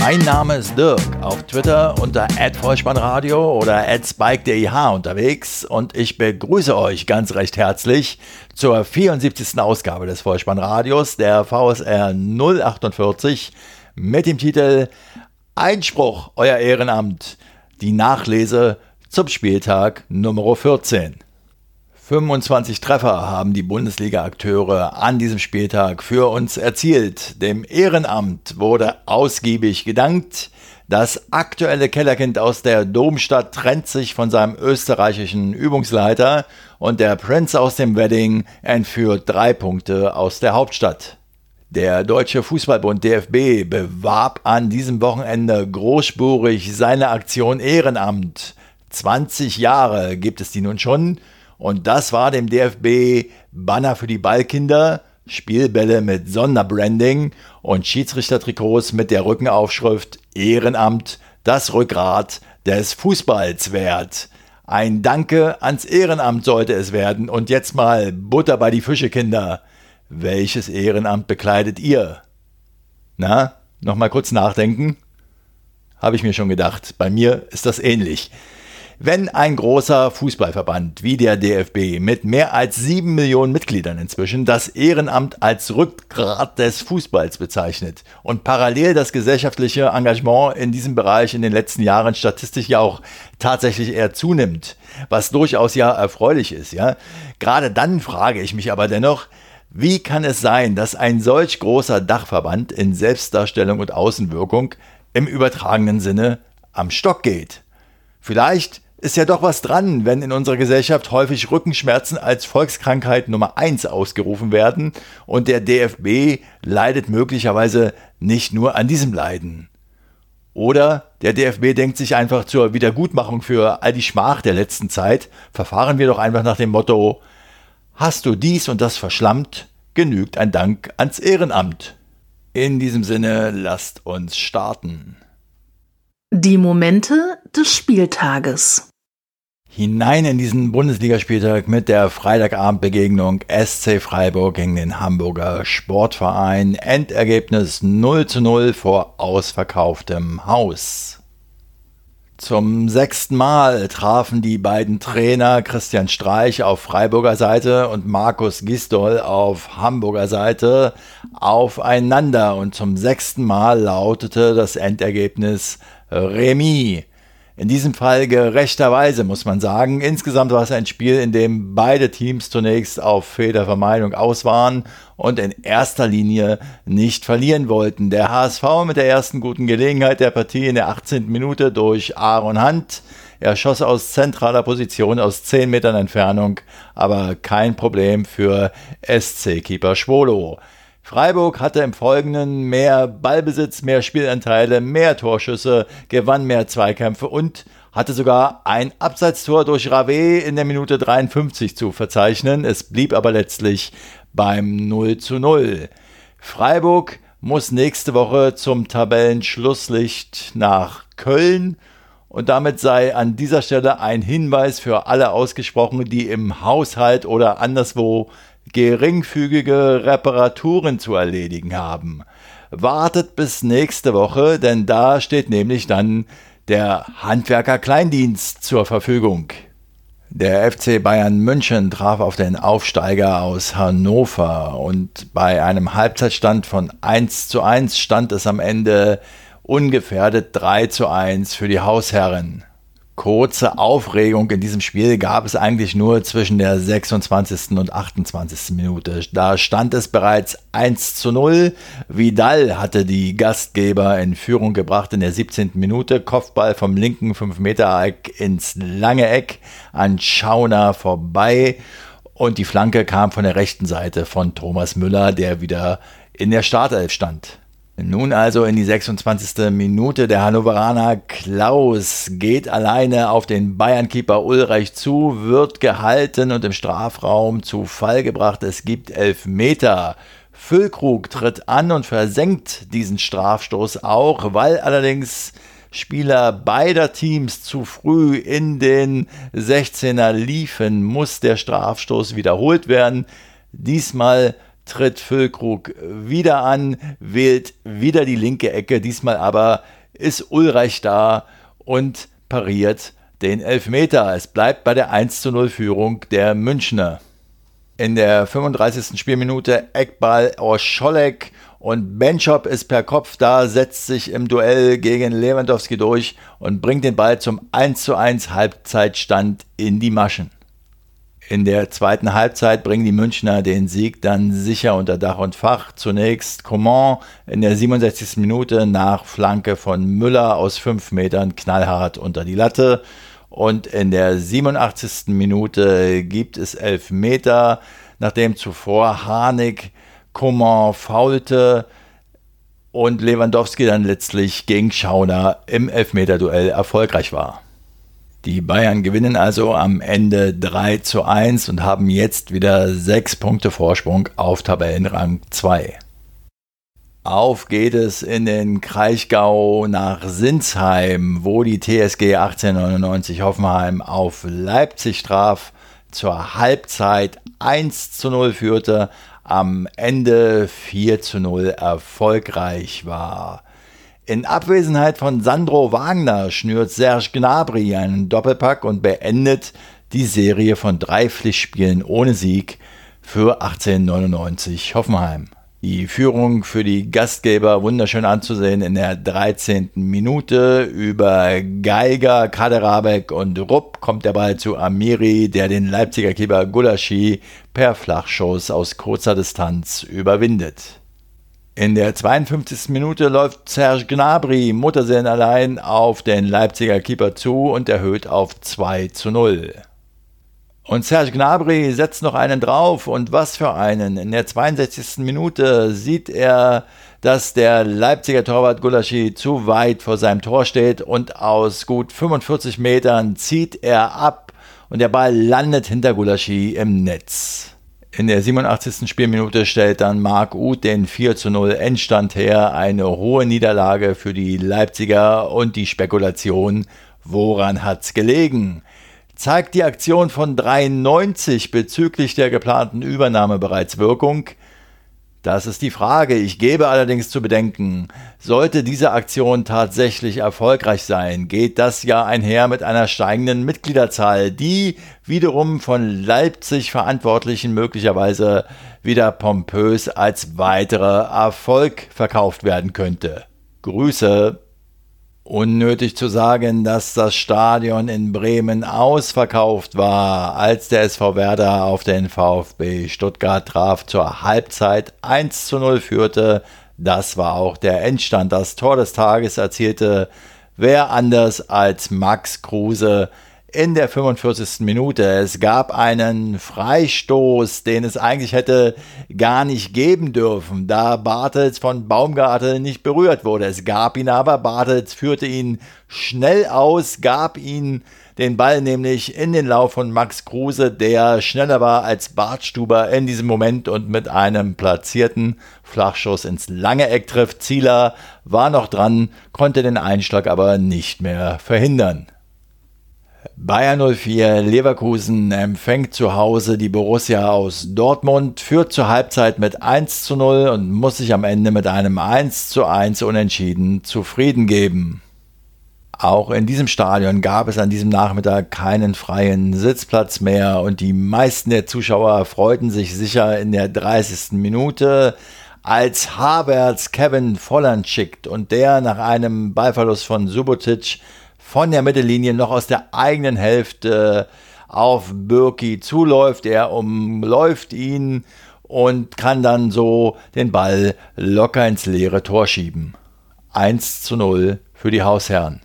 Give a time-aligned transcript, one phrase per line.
[0.00, 2.26] Mein Name ist Dirk, auf Twitter unter
[2.58, 8.18] @vollspannradio oder @spike.deh unterwegs und ich begrüße euch ganz recht herzlich
[8.54, 9.60] zur 74.
[9.60, 13.52] Ausgabe des Vollspannradios der VSR 048
[13.94, 14.88] mit dem Titel
[15.54, 17.36] Einspruch, euer Ehrenamt,
[17.82, 18.78] die Nachlese
[19.10, 21.16] zum Spieltag Nummer 14.
[22.10, 27.40] 25 Treffer haben die Bundesliga-Akteure an diesem Spieltag für uns erzielt.
[27.40, 30.50] Dem Ehrenamt wurde ausgiebig gedankt.
[30.88, 36.46] Das aktuelle Kellerkind aus der Domstadt trennt sich von seinem österreichischen Übungsleiter
[36.80, 41.16] und der Prinz aus dem Wedding entführt drei Punkte aus der Hauptstadt.
[41.68, 48.56] Der Deutsche Fußballbund DFB bewarb an diesem Wochenende großspurig seine Aktion Ehrenamt.
[48.88, 51.20] 20 Jahre gibt es die nun schon
[51.60, 59.10] und das war dem DFB Banner für die Ballkinder, Spielbälle mit Sonderbranding und Schiedsrichtertrikots mit
[59.10, 64.30] der Rückenaufschrift Ehrenamt, das Rückgrat des Fußballs wert.
[64.64, 67.28] Ein Danke ans Ehrenamt sollte es werden.
[67.28, 69.60] Und jetzt mal Butter bei die Fische, Kinder.
[70.08, 72.22] Welches Ehrenamt bekleidet ihr?
[73.18, 74.96] Na, nochmal kurz nachdenken?
[75.98, 76.94] Habe ich mir schon gedacht.
[76.96, 78.30] Bei mir ist das ähnlich.
[79.02, 84.68] Wenn ein großer Fußballverband wie der DFB mit mehr als sieben Millionen Mitgliedern inzwischen das
[84.68, 91.40] Ehrenamt als Rückgrat des Fußballs bezeichnet und parallel das gesellschaftliche Engagement in diesem Bereich in
[91.40, 93.00] den letzten Jahren statistisch ja auch
[93.38, 94.76] tatsächlich eher zunimmt,
[95.08, 96.98] was durchaus ja erfreulich ist, ja.
[97.38, 99.28] Gerade dann frage ich mich aber dennoch,
[99.70, 104.74] wie kann es sein, dass ein solch großer Dachverband in Selbstdarstellung und Außenwirkung
[105.14, 106.40] im übertragenen Sinne
[106.74, 107.62] am Stock geht?
[108.20, 113.56] Vielleicht ist ja doch was dran, wenn in unserer Gesellschaft häufig Rückenschmerzen als Volkskrankheit Nummer
[113.56, 114.92] eins ausgerufen werden
[115.26, 119.70] und der DFB leidet möglicherweise nicht nur an diesem Leiden.
[120.52, 125.30] Oder der DFB denkt sich einfach zur Wiedergutmachung für all die Schmach der letzten Zeit,
[125.52, 127.22] verfahren wir doch einfach nach dem Motto,
[127.94, 131.96] hast du dies und das verschlammt, genügt ein Dank ans Ehrenamt.
[132.52, 135.16] In diesem Sinne lasst uns starten.
[136.32, 138.89] Die Momente des Spieltages
[139.72, 146.74] hinein in diesen Bundesligaspieltag mit der Freitagabendbegegnung SC Freiburg gegen den Hamburger Sportverein.
[146.74, 151.20] Endergebnis 0 zu 0 vor ausverkauftem Haus.
[152.36, 159.20] Zum sechsten Mal trafen die beiden Trainer Christian Streich auf Freiburger Seite und Markus Gisdol
[159.20, 160.94] auf Hamburger Seite
[161.38, 165.78] aufeinander und zum sechsten Mal lautete das Endergebnis
[166.10, 167.04] Remis.
[167.60, 170.00] In diesem Fall gerechterweise, muss man sagen.
[170.00, 174.84] Insgesamt war es ein Spiel, in dem beide Teams zunächst auf Fehlervermeidung aus waren
[175.18, 178.08] und in erster Linie nicht verlieren wollten.
[178.08, 181.26] Der HSV mit der ersten guten Gelegenheit der Partie in der 18.
[181.26, 183.02] Minute durch Aaron Hunt.
[183.40, 186.60] Er schoss aus zentraler Position aus 10 Metern Entfernung,
[186.94, 188.72] aber kein Problem für
[189.06, 190.58] SC-Keeper Schwolo.
[191.02, 198.12] Freiburg hatte im Folgenden mehr Ballbesitz, mehr Spielanteile, mehr Torschüsse, gewann mehr Zweikämpfe und hatte
[198.12, 202.64] sogar ein Abseitstor durch Rave in der Minute 53 zu verzeichnen.
[202.64, 203.92] Es blieb aber letztlich
[204.32, 205.88] beim 0 zu 0.
[206.38, 211.76] Freiburg muss nächste Woche zum Tabellenschlusslicht nach Köln.
[212.28, 217.58] Und damit sei an dieser Stelle ein Hinweis für alle ausgesprochen, die im Haushalt oder
[217.58, 218.30] anderswo
[218.72, 222.22] geringfügige Reparaturen zu erledigen haben.
[222.70, 226.26] Wartet bis nächste Woche, denn da steht nämlich dann
[226.68, 229.48] der Handwerker Kleindienst zur Verfügung.
[230.28, 236.92] Der FC Bayern München traf auf den Aufsteiger aus Hannover und bei einem Halbzeitstand von
[237.00, 239.20] 1 zu 1 stand es am Ende
[239.62, 242.64] ungefährdet 3 zu 1 für die Hausherren
[243.20, 247.72] kurze Aufregung in diesem Spiel gab es eigentlich nur zwischen der 26.
[247.72, 248.74] und 28.
[248.74, 249.20] Minute.
[249.34, 251.74] Da stand es bereits 1 zu 0.
[252.08, 255.72] Vidal hatte die Gastgeber in Führung gebracht in der 17.
[255.74, 256.20] Minute.
[256.20, 259.58] Kopfball vom linken 5-Meter-Eck ins lange Eck
[259.92, 261.76] an Schauner vorbei.
[262.32, 266.00] Und die Flanke kam von der rechten Seite von Thomas Müller, der wieder
[266.32, 267.59] in der Startelf stand.
[268.02, 269.70] Nun also in die 26.
[269.70, 270.26] Minute.
[270.26, 277.62] Der Hannoveraner Klaus geht alleine auf den Bayern-Keeper Ulreich zu, wird gehalten und im Strafraum
[277.62, 278.62] zu Fall gebracht.
[278.62, 280.16] Es gibt Elfmeter
[280.52, 285.52] Füllkrug tritt an und versenkt diesen Strafstoß auch, weil allerdings
[285.90, 293.26] Spieler beider Teams zu früh in den 16er liefen, muss der Strafstoß wiederholt werden.
[293.72, 294.54] Diesmal
[294.84, 299.82] tritt Füllkrug wieder an, wählt wieder die linke Ecke, diesmal aber
[300.12, 301.46] ist Ulreich da
[301.78, 304.34] und pariert den Elfmeter.
[304.34, 307.20] Es bleibt bei der 1 zu 0 Führung der Münchner.
[307.96, 309.18] In der 35.
[309.18, 315.32] Spielminute Eckball aus Scholleck und Benchop ist per Kopf da, setzt sich im Duell gegen
[315.32, 320.50] Lewandowski durch und bringt den Ball zum 1 zu 1 Halbzeitstand in die Maschen.
[321.50, 325.90] In der zweiten Halbzeit bringen die Münchner den Sieg dann sicher unter Dach und Fach.
[325.90, 327.16] Zunächst Coman
[327.48, 328.36] in der 67.
[328.36, 333.02] Minute nach Flanke von Müller aus 5 Metern knallhart unter die Latte.
[333.48, 335.34] Und in der 87.
[335.34, 337.80] Minute gibt es 11 Meter,
[338.20, 339.90] nachdem zuvor Harnik
[340.32, 341.86] Coman faulte
[342.92, 347.60] und Lewandowski dann letztlich gegen Schauner im Elfmeterduell erfolgreich war.
[348.46, 353.70] Die Bayern gewinnen also am Ende 3 zu 1 und haben jetzt wieder 6 Punkte
[353.70, 355.98] Vorsprung auf Tabellenrang 2.
[357.22, 365.22] Auf geht es in den Kraichgau nach Sinsheim, wo die TSG 1899 Hoffenheim auf Leipzig
[365.22, 365.74] traf,
[366.10, 369.10] zur Halbzeit 1 zu 0 führte,
[369.44, 373.64] am Ende 4 zu 0 erfolgreich war.
[374.30, 379.72] In Abwesenheit von Sandro Wagner schnürt Serge Gnabry einen Doppelpack und beendet
[380.12, 382.78] die Serie von drei Pflichtspielen ohne Sieg
[383.20, 385.48] für 1899 Hoffenheim.
[385.82, 389.90] Die Führung für die Gastgeber wunderschön anzusehen in der 13.
[389.96, 390.84] Minute.
[390.84, 397.40] Über Geiger, Kaderabek und Rupp kommt der Ball zu Amiri, der den Leipziger Keeper Gulaschi
[397.74, 400.99] per Flachschuss aus kurzer Distanz überwindet.
[401.80, 402.90] In der 52.
[402.90, 409.08] Minute läuft Serge Gnabry Muttersehen allein auf den Leipziger Keeper zu und erhöht auf 2
[409.08, 409.72] zu 0.
[410.84, 414.18] Und Serge Gnabry setzt noch einen drauf und was für einen.
[414.18, 415.24] In der 62.
[415.24, 416.84] Minute sieht er,
[417.22, 422.76] dass der Leipziger Torwart Gulaschi zu weit vor seinem Tor steht und aus gut 45
[422.76, 424.52] Metern zieht er ab
[424.90, 427.74] und der Ball landet hinter Gulaschi im Netz.
[428.12, 429.08] In der 87.
[429.08, 432.74] Spielminute stellt dann Marc Uth den 4 zu 0 Endstand her.
[432.74, 436.86] Eine hohe Niederlage für die Leipziger und die Spekulation,
[437.22, 438.82] woran hat's gelegen?
[439.36, 444.50] Zeigt die Aktion von 93 bezüglich der geplanten Übernahme bereits Wirkung?
[445.42, 446.34] Das ist die Frage.
[446.34, 448.08] Ich gebe allerdings zu bedenken,
[448.38, 454.96] sollte diese Aktion tatsächlich erfolgreich sein, geht das ja einher mit einer steigenden Mitgliederzahl, die
[455.24, 458.66] wiederum von Leipzig Verantwortlichen möglicherweise
[459.02, 463.44] wieder pompös als weiterer Erfolg verkauft werden könnte.
[463.80, 464.69] Grüße.
[465.50, 472.04] Unnötig zu sagen, dass das Stadion in Bremen ausverkauft war, als der SV Werder auf
[472.04, 476.62] den VfB Stuttgart traf, zur Halbzeit 1 zu 0 führte.
[476.98, 478.52] Das war auch der Endstand.
[478.52, 480.28] Das Tor des Tages erzielte
[480.76, 483.28] wer anders als Max Kruse,
[483.72, 484.80] in der 45.
[484.80, 485.22] Minute.
[485.24, 488.94] Es gab einen Freistoß, den es eigentlich hätte
[489.36, 493.66] gar nicht geben dürfen, da Bartels von Baumgartel nicht berührt wurde.
[493.66, 498.02] Es gab ihn aber, Bartels führte ihn schnell aus, gab ihn
[498.38, 503.26] den Ball nämlich in den Lauf von Max Kruse, der schneller war als Bartstuber in
[503.26, 507.62] diesem Moment und mit einem platzierten Flachschuss ins lange Eck trifft.
[507.62, 512.26] Zieler war noch dran, konnte den Einschlag aber nicht mehr verhindern.
[513.62, 520.24] Bayern 04 Leverkusen empfängt zu Hause die Borussia aus Dortmund, führt zur Halbzeit mit 1
[520.24, 525.20] zu 0 und muss sich am Ende mit einem 1 zu 1 unentschieden zufrieden geben.
[526.12, 531.12] Auch in diesem Stadion gab es an diesem Nachmittag keinen freien Sitzplatz mehr und die
[531.12, 534.52] meisten der Zuschauer freuten sich sicher in der 30.
[534.52, 535.36] Minute,
[535.82, 541.20] als Havertz Kevin Volland schickt und der nach einem Ballverlust von Subotic
[541.70, 544.48] von der Mittellinie noch aus der eigenen Hälfte
[544.88, 546.66] auf Birki zuläuft.
[546.66, 548.44] Er umläuft ihn
[548.82, 553.14] und kann dann so den Ball locker ins leere Tor schieben.
[553.72, 555.80] 1 zu 0 für die Hausherren.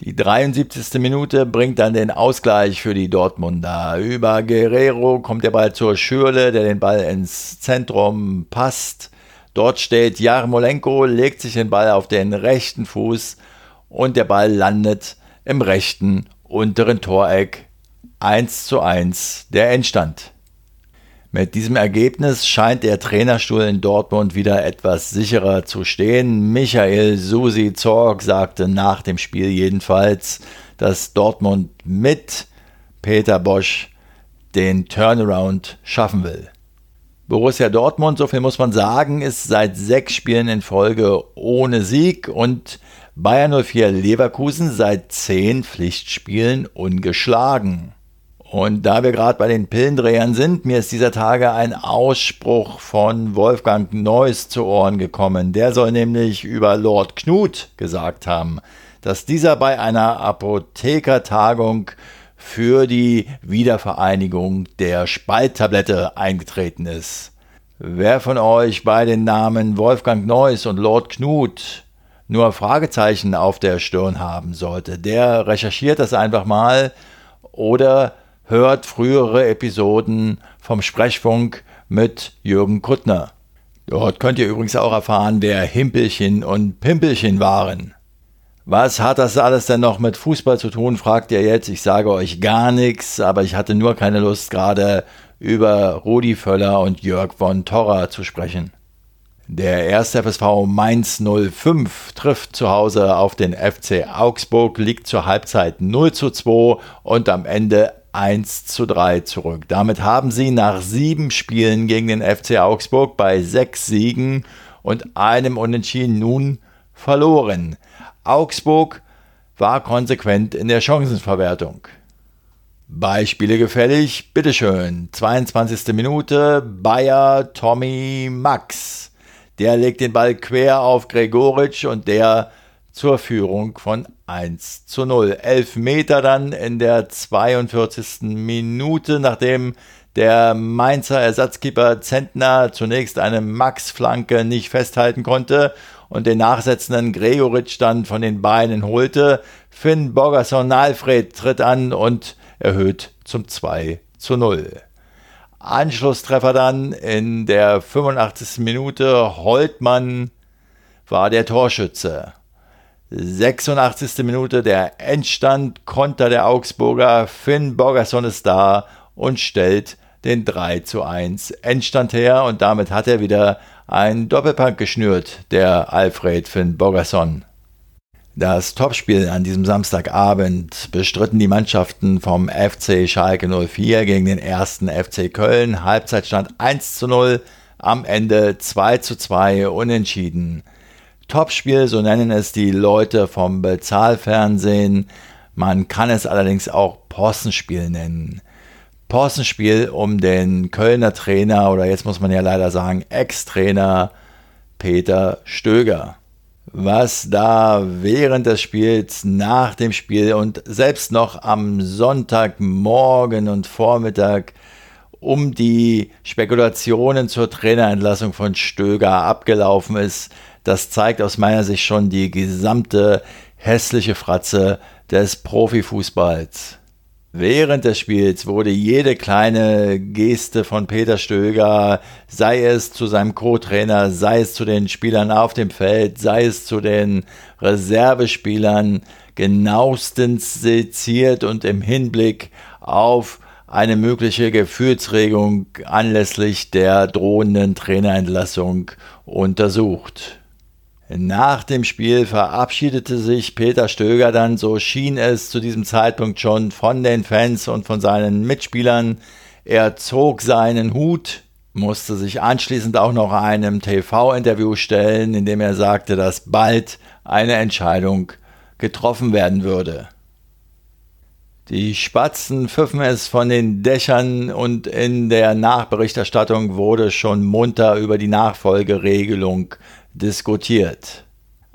[0.00, 0.98] Die 73.
[0.98, 3.98] Minute bringt dann den Ausgleich für die Dortmunder.
[3.98, 9.10] Über Guerrero kommt der Ball zur Schürle, der den Ball ins Zentrum passt.
[9.52, 13.36] Dort steht Jarmolenko, legt sich den Ball auf den rechten Fuß
[13.88, 17.66] und der Ball landet im rechten unteren Toreck
[18.20, 20.32] 1 zu 1 der Endstand.
[21.32, 26.52] Mit diesem Ergebnis scheint der Trainerstuhl in Dortmund wieder etwas sicherer zu stehen.
[26.52, 30.40] Michael Susi Zorg sagte nach dem Spiel jedenfalls,
[30.78, 32.46] dass Dortmund mit
[33.02, 33.90] Peter Bosch
[34.54, 36.48] den Turnaround schaffen will.
[37.28, 42.28] Borussia Dortmund, so viel muss man sagen, ist seit sechs Spielen in Folge ohne Sieg
[42.28, 42.78] und
[43.16, 47.94] Bayern 04 Leverkusen seit zehn Pflichtspielen ungeschlagen.
[48.38, 53.34] Und da wir gerade bei den Pillendrehern sind, mir ist dieser Tage ein Ausspruch von
[53.34, 55.52] Wolfgang Neuss zu Ohren gekommen.
[55.52, 58.60] Der soll nämlich über Lord Knut gesagt haben,
[59.00, 61.90] dass dieser bei einer Apothekertagung
[62.46, 67.32] für die Wiedervereinigung der Spalttablette eingetreten ist.
[67.78, 71.84] Wer von euch bei den Namen Wolfgang Neuss und Lord Knut
[72.28, 76.92] nur Fragezeichen auf der Stirn haben sollte, der recherchiert das einfach mal
[77.52, 83.32] oder hört frühere Episoden vom Sprechfunk mit Jürgen Kuttner.
[83.86, 87.95] Dort könnt ihr übrigens auch erfahren, wer Himpelchen und Pimpelchen waren.
[88.68, 91.68] Was hat das alles denn noch mit Fußball zu tun, fragt ihr jetzt.
[91.68, 95.04] Ich sage euch gar nichts, aber ich hatte nur keine Lust, gerade
[95.38, 98.72] über Rudi Völler und Jörg von Torra zu sprechen.
[99.46, 105.80] Der erste FSV Mainz 05 trifft zu Hause auf den FC Augsburg, liegt zur Halbzeit
[105.80, 109.68] 0 zu 2 und am Ende 1 zu 3 zurück.
[109.68, 114.44] Damit haben sie nach sieben Spielen gegen den FC Augsburg bei sechs Siegen
[114.82, 116.58] und einem Unentschieden nun
[116.92, 117.76] verloren.
[118.26, 119.02] Augsburg
[119.56, 121.88] war konsequent in der Chancenverwertung.
[122.88, 125.08] Beispiele gefällig, bitteschön.
[125.10, 125.92] 22.
[125.94, 129.10] Minute, Bayer Tommy Max.
[129.58, 132.52] Der legt den Ball quer auf Gregoritsch und der
[132.92, 135.32] zur Führung von 1 zu 0.
[135.42, 138.22] Elf Meter dann in der 42.
[138.22, 139.74] Minute, nachdem
[140.14, 145.74] der Mainzer Ersatzkeeper Zentner zunächst eine Max-Flanke nicht festhalten konnte
[146.08, 149.42] und den nachsetzenden Gregoritsch dann von den Beinen holte.
[149.70, 154.82] Finn Borgerson Alfred tritt an und erhöht zum 2 zu 0.
[155.58, 158.58] Anschlusstreffer dann in der 85.
[158.58, 159.36] Minute.
[159.36, 160.30] Holtmann
[161.08, 162.32] war der Torschütze.
[163.10, 164.24] 86.
[164.24, 171.04] Minute der Endstand, Konter der Augsburger, Finn Borgerson ist da und stellt den 3 zu
[171.04, 177.44] 1 Endstand her und damit hat er wieder ein Doppelpack geschnürt, der Alfred Finn Borgerson.
[178.34, 184.88] Das Topspiel an diesem Samstagabend bestritten die Mannschaften vom FC Schalke 04 gegen den ersten
[184.88, 185.84] FC Köln.
[185.84, 187.40] Halbzeitstand 1 zu 0,
[187.78, 190.64] am Ende 2 zu 2 unentschieden.
[191.28, 195.08] Topspiel, so nennen es die Leute vom Bezahlfernsehen.
[195.54, 198.42] Man kann es allerdings auch Possenspiel nennen.
[199.08, 204.10] Possenspiel um den Kölner Trainer oder jetzt muss man ja leider sagen Ex-Trainer
[204.78, 206.16] Peter Stöger.
[206.72, 214.52] Was da während des Spiels, nach dem Spiel und selbst noch am Sonntagmorgen und Vormittag
[215.20, 220.32] um die Spekulationen zur Trainerentlassung von Stöger abgelaufen ist,
[220.64, 223.22] das zeigt aus meiner Sicht schon die gesamte
[223.54, 226.78] hässliche Fratze des Profifußballs.
[227.38, 234.10] Während des Spiels wurde jede kleine Geste von Peter Stöger, sei es zu seinem Co-Trainer,
[234.10, 237.26] sei es zu den Spielern auf dem Feld, sei es zu den
[237.60, 239.02] Reservespielern,
[239.34, 248.92] genauestens seziert und im Hinblick auf eine mögliche Gefühlsregung anlässlich der drohenden Trainerentlassung
[249.26, 250.38] untersucht.
[251.08, 256.72] Nach dem Spiel verabschiedete sich Peter Stöger dann, so schien es zu diesem Zeitpunkt schon,
[256.72, 259.18] von den Fans und von seinen Mitspielern.
[259.64, 265.74] Er zog seinen Hut, musste sich anschließend auch noch einem TV-Interview stellen, in dem er
[265.74, 268.32] sagte, dass bald eine Entscheidung
[268.78, 270.08] getroffen werden würde.
[271.68, 278.18] Die Spatzen pfiffen es von den Dächern und in der Nachberichterstattung wurde schon munter über
[278.18, 279.74] die Nachfolgeregelung
[280.16, 281.24] diskutiert.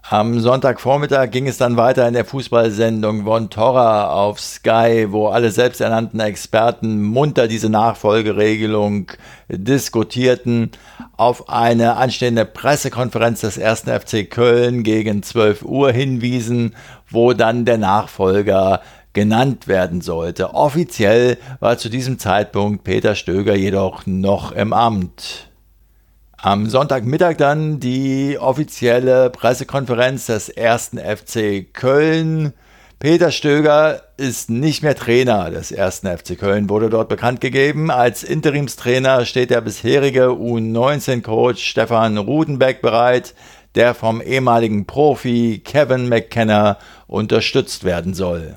[0.09, 5.51] Am Sonntagvormittag ging es dann weiter in der Fußballsendung Von Torra auf Sky, wo alle
[5.51, 9.11] selbsternannten Experten munter diese Nachfolgeregelung
[9.47, 10.71] diskutierten.
[11.15, 13.83] Auf eine anstehende Pressekonferenz des 1.
[13.83, 16.75] FC Köln gegen 12 Uhr hinwiesen,
[17.09, 18.81] wo dann der Nachfolger
[19.13, 20.55] genannt werden sollte.
[20.55, 25.50] Offiziell war zu diesem Zeitpunkt Peter Stöger jedoch noch im Amt.
[26.43, 32.53] Am Sonntagmittag dann die offizielle Pressekonferenz des ersten FC Köln.
[32.97, 37.91] Peter Stöger ist nicht mehr Trainer des ersten FC Köln, wurde dort bekannt gegeben.
[37.91, 43.35] Als Interimstrainer steht der bisherige U19-Coach Stefan Rudenbeck bereit,
[43.75, 48.55] der vom ehemaligen Profi Kevin McKenna unterstützt werden soll.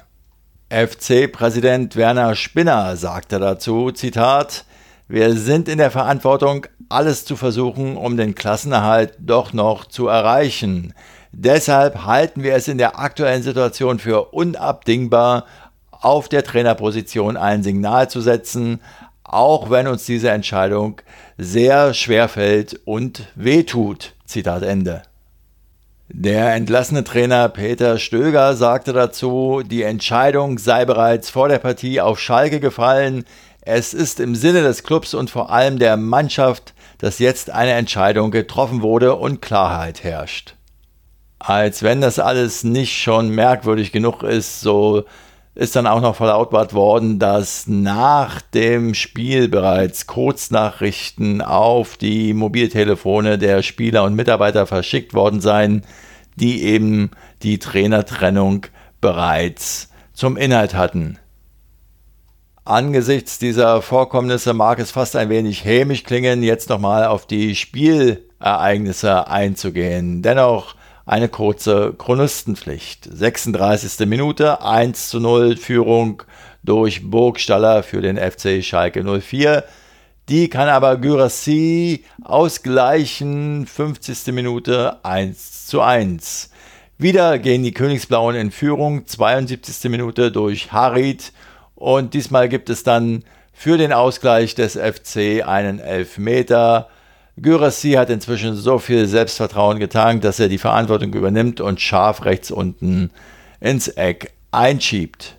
[0.71, 4.65] FC-Präsident Werner Spinner sagte dazu, Zitat,
[5.07, 10.95] wir sind in der Verantwortung, alles zu versuchen, um den Klassenerhalt doch noch zu erreichen.
[11.33, 15.47] Deshalb halten wir es in der aktuellen Situation für unabdingbar,
[15.91, 18.81] auf der Trainerposition ein Signal zu setzen,
[19.25, 21.01] auch wenn uns diese Entscheidung
[21.39, 24.15] sehr schwer fällt und wehtut.
[24.27, 25.03] Zitat Ende.
[26.09, 32.21] Der entlassene Trainer Peter Stöger sagte dazu, die Entscheidung sei bereits vor der Partie auf
[32.21, 33.25] Schalke gefallen.
[33.67, 38.31] Es ist im Sinne des Clubs und vor allem der Mannschaft, dass jetzt eine Entscheidung
[38.31, 40.55] getroffen wurde und Klarheit herrscht
[41.47, 45.05] als wenn das alles nicht schon merkwürdig genug ist, so
[45.55, 53.39] ist dann auch noch verlautbart worden, dass nach dem Spiel bereits Kurznachrichten auf die Mobiltelefone
[53.39, 55.85] der Spieler und Mitarbeiter verschickt worden seien,
[56.35, 57.11] die eben
[57.43, 58.67] die Trainertrennung
[59.01, 61.19] bereits zum Inhalt hatten.
[62.67, 69.29] Angesichts dieser Vorkommnisse mag es fast ein wenig hämisch klingen, jetzt nochmal auf die Spielereignisse
[69.29, 70.23] einzugehen.
[70.23, 73.07] Dennoch eine kurze Chronistenpflicht.
[73.13, 74.07] 36.
[74.07, 76.23] Minute, 1 zu 0 Führung
[76.63, 79.65] durch Burgstaller für den FC Schalke 04.
[80.31, 83.67] Die kann aber Gyrassi ausgleichen.
[83.67, 84.33] 50.
[84.33, 86.49] Minute 1 zu 1.
[86.97, 89.07] Wieder gehen die Königsblauen in Führung.
[89.07, 89.91] 72.
[89.91, 91.31] Minute durch Harid.
[91.75, 96.89] Und diesmal gibt es dann für den Ausgleich des FC einen Elfmeter.
[97.37, 102.51] Gyrassi hat inzwischen so viel Selbstvertrauen getankt, dass er die Verantwortung übernimmt und scharf rechts
[102.51, 103.11] unten
[103.61, 105.37] ins Eck einschiebt.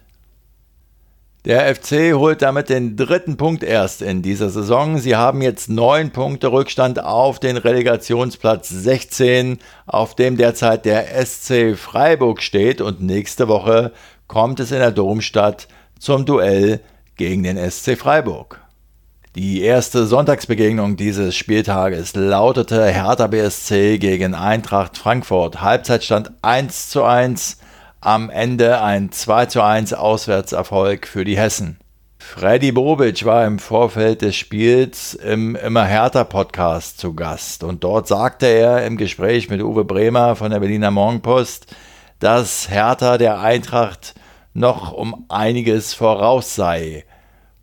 [1.46, 4.98] Der FC holt damit den dritten Punkt erst in dieser Saison.
[4.98, 11.78] Sie haben jetzt neun Punkte Rückstand auf den Relegationsplatz 16, auf dem derzeit der SC
[11.78, 13.92] Freiburg steht und nächste Woche
[14.28, 15.68] kommt es in der Domstadt
[16.00, 16.82] zum Duell
[17.18, 18.62] gegen den SC Freiburg.
[19.36, 25.62] Die erste Sonntagsbegegnung dieses Spieltages lautete Hertha BSC gegen Eintracht Frankfurt.
[25.62, 27.58] Halbzeitstand 1 zu 1,
[28.00, 31.80] am Ende ein 2 zu 1 Auswärtserfolg für die Hessen.
[32.18, 38.08] Freddy Bobic war im Vorfeld des Spiels im Immer Hertha Podcast zu Gast und dort
[38.08, 41.68] sagte er im Gespräch mit Uwe Bremer von der Berliner Morgenpost,
[42.20, 44.16] dass Hertha der Eintracht
[44.56, 47.04] noch um einiges voraus sei.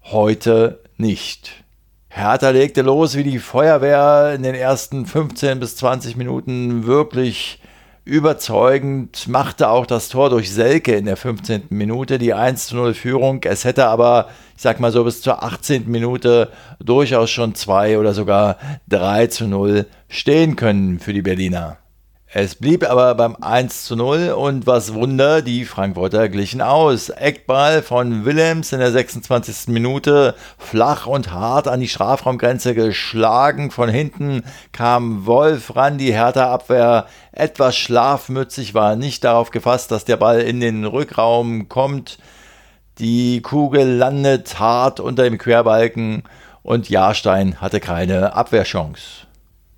[0.04, 1.64] Heute nicht.
[2.08, 7.58] Hertha legte los wie die Feuerwehr in den ersten 15 bis 20 Minuten wirklich
[8.04, 11.68] überzeugend, machte auch das Tor durch Selke in der 15.
[11.70, 13.40] Minute, die 1 zu 0 Führung.
[13.44, 15.88] Es hätte aber, ich sag mal so, bis zur 18.
[15.88, 21.78] Minute durchaus schon 2 oder sogar 3 zu 0 stehen können für die Berliner.
[22.34, 27.10] Es blieb aber beim 1 zu 0 und was Wunder, die Frankfurter glichen aus.
[27.10, 29.68] Eckball von Willems in der 26.
[29.68, 33.70] Minute, flach und hart an die Strafraumgrenze geschlagen.
[33.70, 40.16] Von hinten kam Wolf ran, die Hertha-Abwehr etwas schlafmützig, war nicht darauf gefasst, dass der
[40.16, 42.16] Ball in den Rückraum kommt.
[42.98, 46.22] Die Kugel landet hart unter dem Querbalken
[46.62, 49.26] und Jahrstein hatte keine Abwehrchance.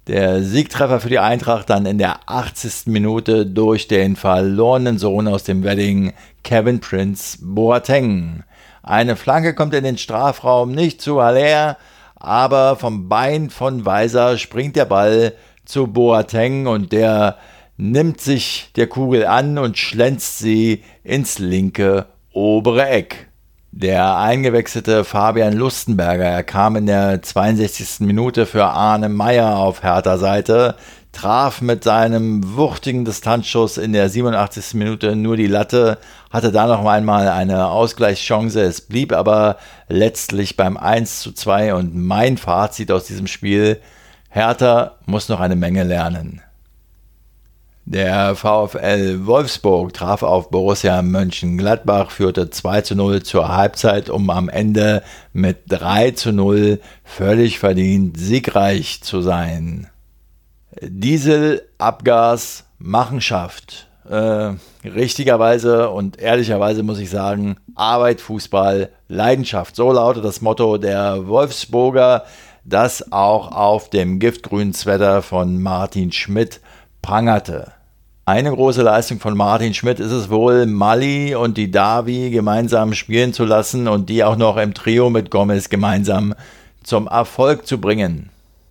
[0.07, 2.89] Der Siegtreffer für die Eintracht dann in der 80.
[2.89, 6.13] Minute durch den verlorenen Sohn aus dem Wedding,
[6.43, 8.43] Kevin Prince Boateng.
[8.83, 11.79] Eine Flanke kommt in den Strafraum nicht zu Haller,
[12.17, 15.33] aber vom Bein von Weiser springt der Ball
[15.65, 17.39] zu Boateng und der
[17.79, 23.31] nimmt sich der Kugel an und schlänzt sie ins linke obere Eck.
[23.77, 28.07] Der eingewechselte Fabian Lustenberger, er kam in der 62.
[28.07, 30.77] Minute für Arne Meyer auf Hertha Seite,
[31.11, 34.75] traf mit seinem wuchtigen Distanzschuss in der 87.
[34.75, 35.99] Minute nur die Latte,
[36.31, 39.57] hatte da noch einmal eine Ausgleichschance, es blieb aber
[39.89, 43.81] letztlich beim 1 zu 2 und mein Fazit aus diesem Spiel,
[44.29, 46.43] Hertha muss noch eine Menge lernen.
[47.87, 54.49] Der VfL Wolfsburg traf auf Borussia Mönchengladbach, führte 2 zu 0 zur Halbzeit, um am
[54.49, 55.03] Ende
[55.35, 59.89] mit 3 zu 0 völlig verdient siegreich zu sein.
[60.81, 63.87] Diesel, Abgas, Machenschaft.
[64.09, 64.53] Äh,
[64.85, 69.77] richtigerweise und ehrlicherweise muss ich sagen, Arbeit, Fußball, Leidenschaft.
[69.77, 72.25] So lautet das Motto der Wolfsburger,
[72.65, 76.61] das auch auf dem giftgrünen Sweater von Martin Schmidt
[77.05, 77.71] prangerte.
[78.25, 83.35] Eine große Leistung von Martin Schmidt ist es wohl, Mali und die Davi gemeinsam spielen
[83.35, 86.35] zu lassen und die auch noch im Trio mit Gomez gemeinsam
[86.83, 88.31] zum Erfolg zu bringen.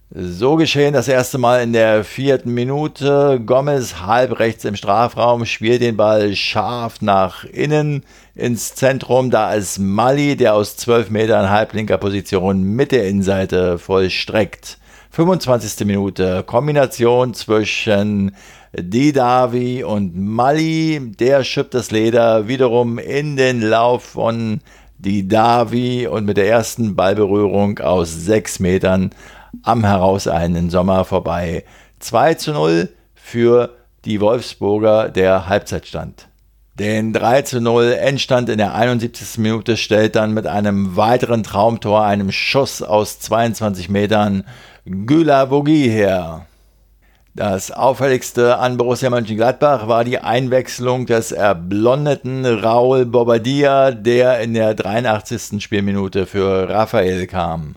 [0.10, 3.40] So geschehen das erste Mal in der vierten Minute.
[3.46, 9.30] Gomez halb rechts im Strafraum spielt den Ball scharf nach innen ins Zentrum.
[9.30, 14.80] Da ist Mali, der aus 12 Metern halblinker Position mit der Innenseite vollstreckt.
[15.14, 15.86] 25.
[15.86, 16.42] Minute.
[16.42, 18.36] Kombination zwischen
[18.76, 21.12] Didavi und Mali.
[21.20, 24.62] Der schippt das Leder wiederum in den Lauf von
[24.98, 29.12] Didavi und mit der ersten Ballberührung aus sechs Metern
[29.62, 31.64] am herauseilenden Sommer vorbei.
[32.00, 33.70] 2 zu 0 für
[34.06, 36.28] die Wolfsburger der Halbzeitstand.
[36.80, 39.38] Den 3 zu 0 Endstand in der 71.
[39.38, 44.44] Minute stellt dann mit einem weiteren Traumtor, einem Schuss aus 22 Metern,
[44.84, 46.48] Güla Vogie her.
[47.36, 54.74] Das auffälligste an Borussia Mönchengladbach war die Einwechslung des erblondeten Raul Bobadilla, der in der
[54.74, 55.64] 83.
[55.64, 57.76] Spielminute für Raphael kam.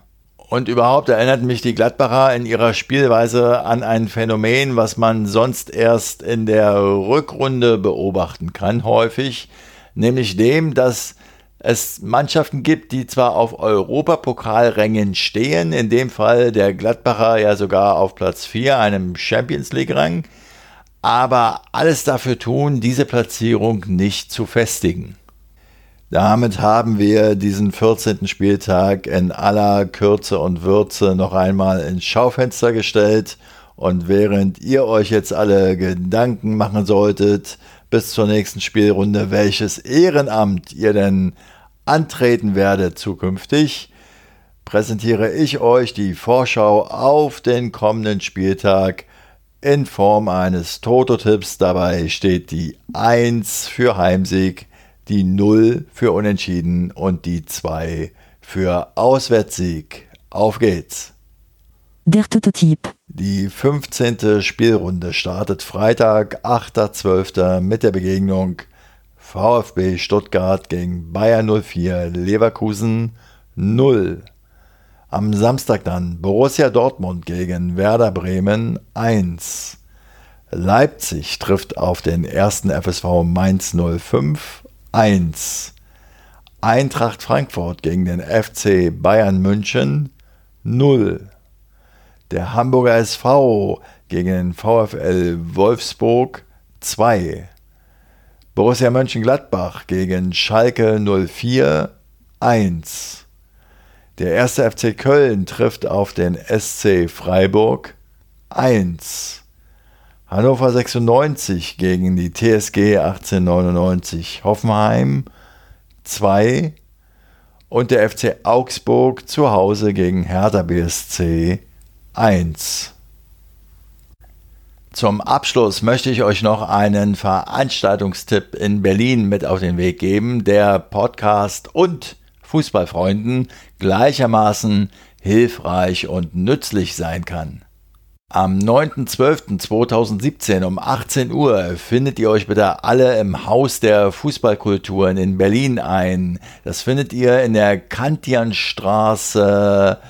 [0.49, 5.75] Und überhaupt erinnert mich die Gladbacher in ihrer Spielweise an ein Phänomen, was man sonst
[5.75, 9.49] erst in der Rückrunde beobachten kann, häufig,
[9.95, 11.17] nämlich dem, dass
[11.59, 17.97] es Mannschaften gibt, die zwar auf Europapokalrängen stehen, in dem Fall der Gladbacher ja sogar
[17.97, 20.25] auf Platz 4, einem Champions League-Rang,
[21.03, 25.17] aber alles dafür tun, diese Platzierung nicht zu festigen.
[26.11, 28.29] Damit haben wir diesen 14.
[28.29, 33.39] Spieltag in aller Kürze und Würze noch einmal ins Schaufenster gestellt.
[33.75, 37.59] Und während ihr euch jetzt alle Gedanken machen solltet,
[37.91, 41.35] bis zur nächsten Spielrunde, welches Ehrenamt ihr denn
[41.85, 43.93] antreten werdet zukünftig,
[44.65, 49.05] präsentiere ich euch die Vorschau auf den kommenden Spieltag
[49.61, 51.59] in Form eines Toto-Tipps.
[51.59, 54.67] Dabei steht die 1 für Heimsieg,
[55.09, 60.09] die 0 für Unentschieden und die 2 für Auswärtssieg.
[60.31, 61.13] Auf geht's!
[62.05, 62.95] Der Tototyp.
[63.09, 64.43] Die 15.
[64.43, 67.61] Spielrunde startet Freitag, 8.12.
[67.61, 68.63] mit der Begegnung
[69.17, 73.13] VfB Stuttgart gegen Bayern 04 Leverkusen
[73.57, 74.23] 0.
[75.09, 79.79] Am Samstag dann Borussia Dortmund gegen Werder Bremen 1.
[80.51, 85.75] Leipzig trifft auf den ersten FSV Mainz 05 1.
[86.61, 90.11] Eintracht Frankfurt gegen den FC Bayern München
[90.63, 91.31] 0.
[92.31, 96.45] Der Hamburger SV gegen den VfL Wolfsburg
[96.81, 97.49] 2.
[98.55, 101.91] Borussia Mönchengladbach gegen Schalke 04
[102.41, 103.27] 1.
[104.19, 107.95] Der erste FC Köln trifft auf den SC Freiburg
[108.49, 109.43] 1.
[110.29, 115.25] Hannover 96 gegen die TSG 1899 Hoffenheim
[116.03, 116.75] 2
[117.69, 121.61] und der FC Augsburg zu Hause gegen Hertha BSC
[122.15, 122.93] 1.
[124.93, 130.43] Zum Abschluss möchte ich euch noch einen Veranstaltungstipp in Berlin mit auf den Weg geben,
[130.43, 133.47] der Podcast und Fußballfreunden
[133.79, 137.66] gleichermaßen hilfreich und nützlich sein kann.
[138.29, 145.39] Am 9.12.2017 um 18 Uhr findet ihr euch bitte alle im Haus der Fußballkulturen in
[145.39, 146.41] Berlin ein.
[146.65, 150.01] Das findet ihr in der Kantianstraße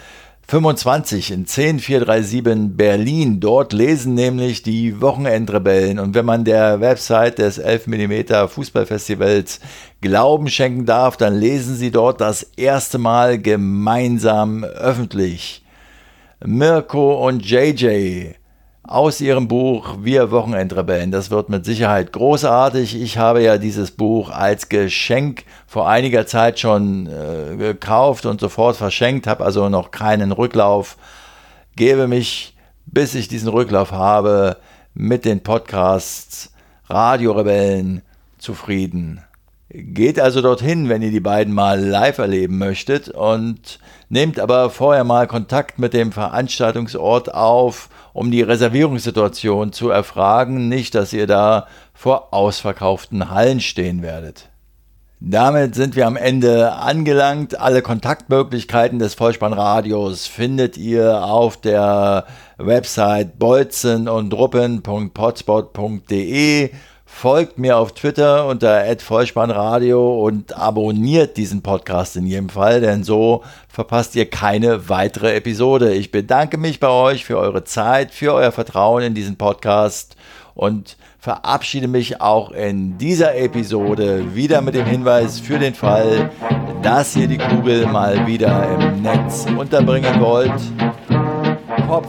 [0.49, 3.39] 25 in 10437 Berlin.
[3.39, 5.99] Dort lesen nämlich die Wochenendrebellen.
[5.99, 9.61] Und wenn man der Website des 11 mm Fußballfestivals
[10.01, 15.66] Glauben schenken darf, dann lesen sie dort das erste Mal gemeinsam öffentlich.
[16.47, 18.35] Mirko und JJ
[18.85, 21.11] aus ihrem Buch Wir Wochenendrebellen.
[21.11, 23.01] Das wird mit Sicherheit großartig.
[23.03, 28.77] Ich habe ja dieses Buch als Geschenk vor einiger Zeit schon äh, gekauft und sofort
[28.77, 30.97] verschenkt, habe also noch keinen Rücklauf.
[31.75, 32.57] Gebe mich,
[32.87, 34.59] bis ich diesen Rücklauf habe,
[34.95, 36.53] mit den Podcasts
[36.89, 38.03] Radiorebellen
[38.39, 39.21] zufrieden.
[39.69, 45.03] Geht also dorthin, wenn ihr die beiden mal live erleben möchtet und nehmt aber vorher
[45.03, 51.67] mal Kontakt mit dem Veranstaltungsort auf, um die Reservierungssituation zu erfragen, nicht, dass ihr da
[51.93, 54.51] vor ausverkauften Hallen stehen werdet.
[55.19, 57.59] Damit sind wir am Ende angelangt.
[57.59, 62.27] Alle Kontaktmöglichkeiten des Vollspannradios findet ihr auf der
[62.59, 64.31] Website bolzen und
[67.19, 73.43] Folgt mir auf Twitter unter @vollspannradio und abonniert diesen Podcast in jedem Fall, denn so
[73.71, 75.95] verpasst ihr keine weitere Episode.
[75.95, 80.15] Ich bedanke mich bei euch für eure Zeit, für euer Vertrauen in diesen Podcast
[80.55, 86.31] und verabschiede mich auch in dieser Episode wieder mit dem Hinweis für den Fall,
[86.83, 90.53] dass ihr die Kugel mal wieder im Netz unterbringen wollt.
[91.89, 92.09] Kopf,